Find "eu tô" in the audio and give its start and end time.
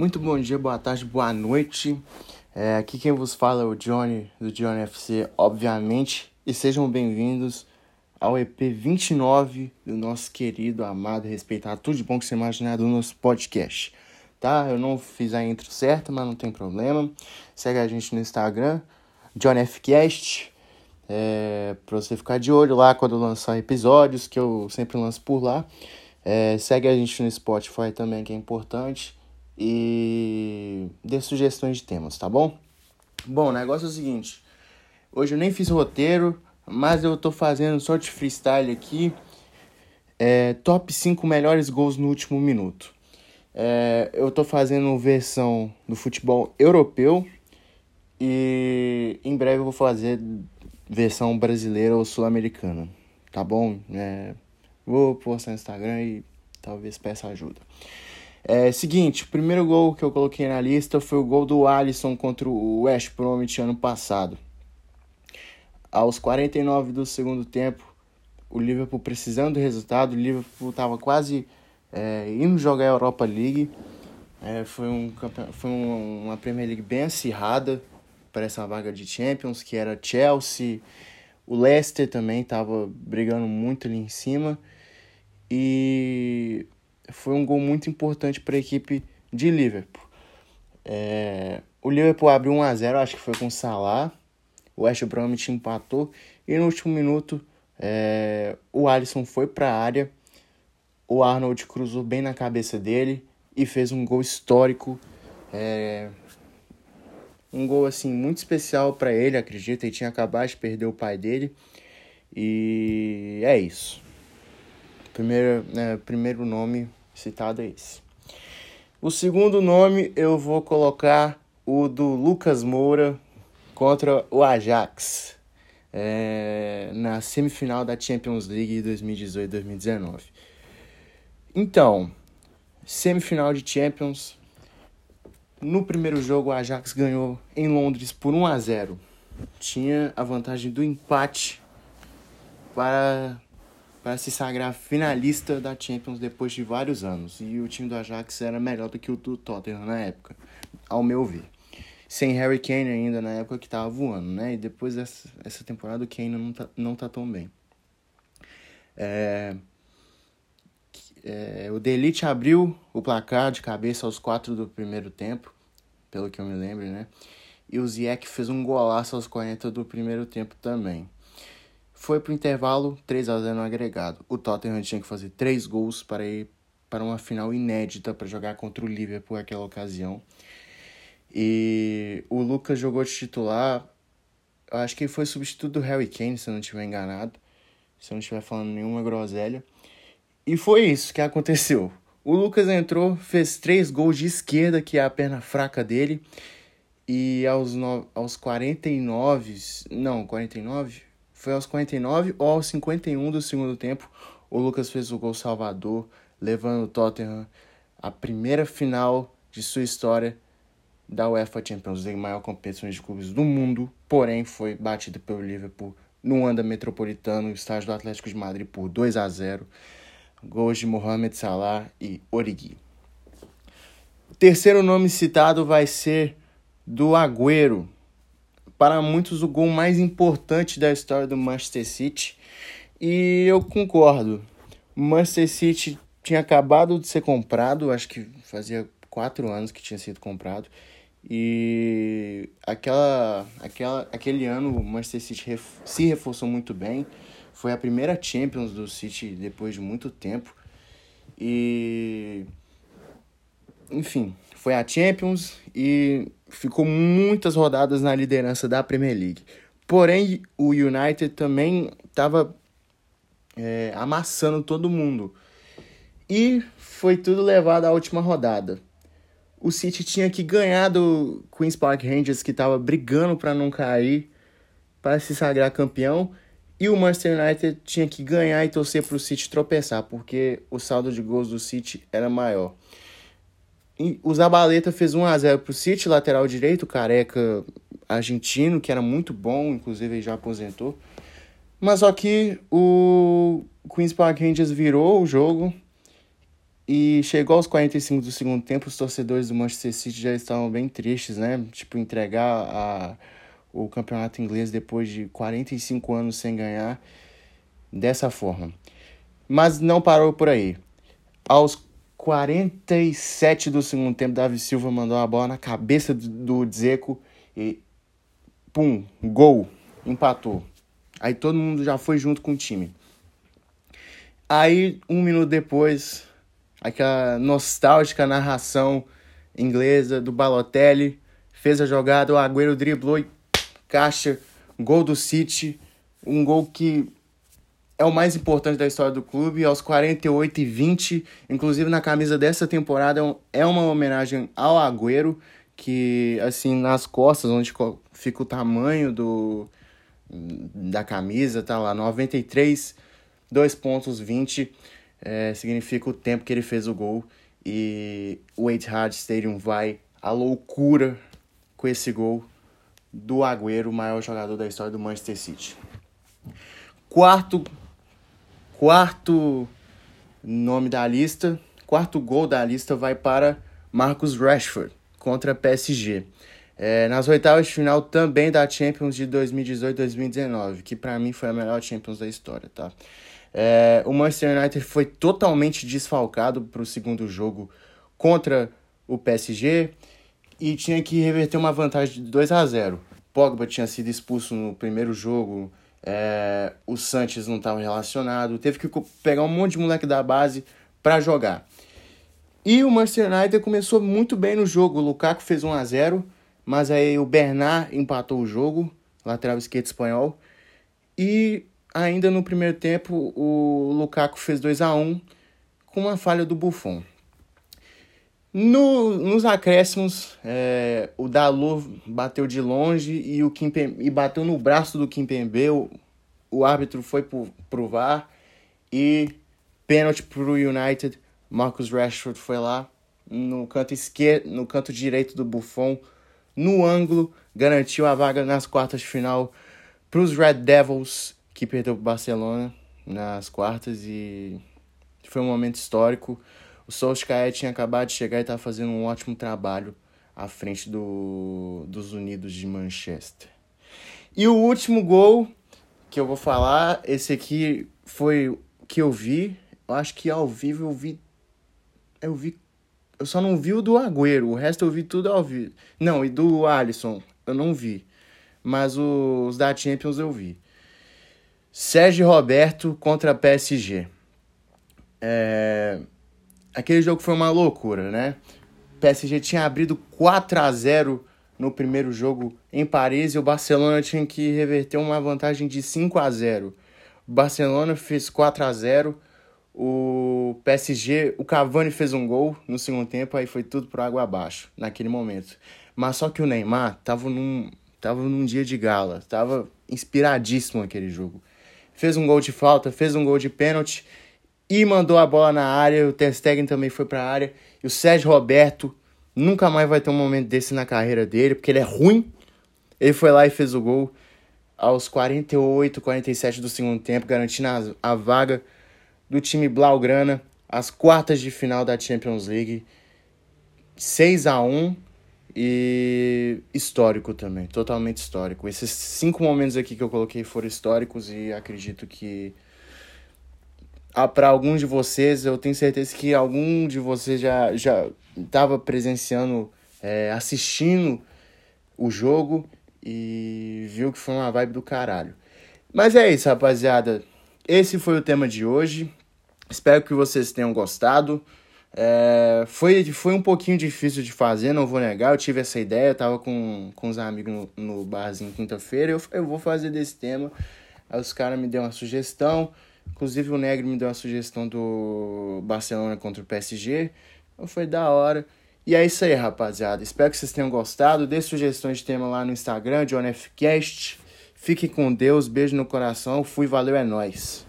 37.04-37.30, 44.14-44.44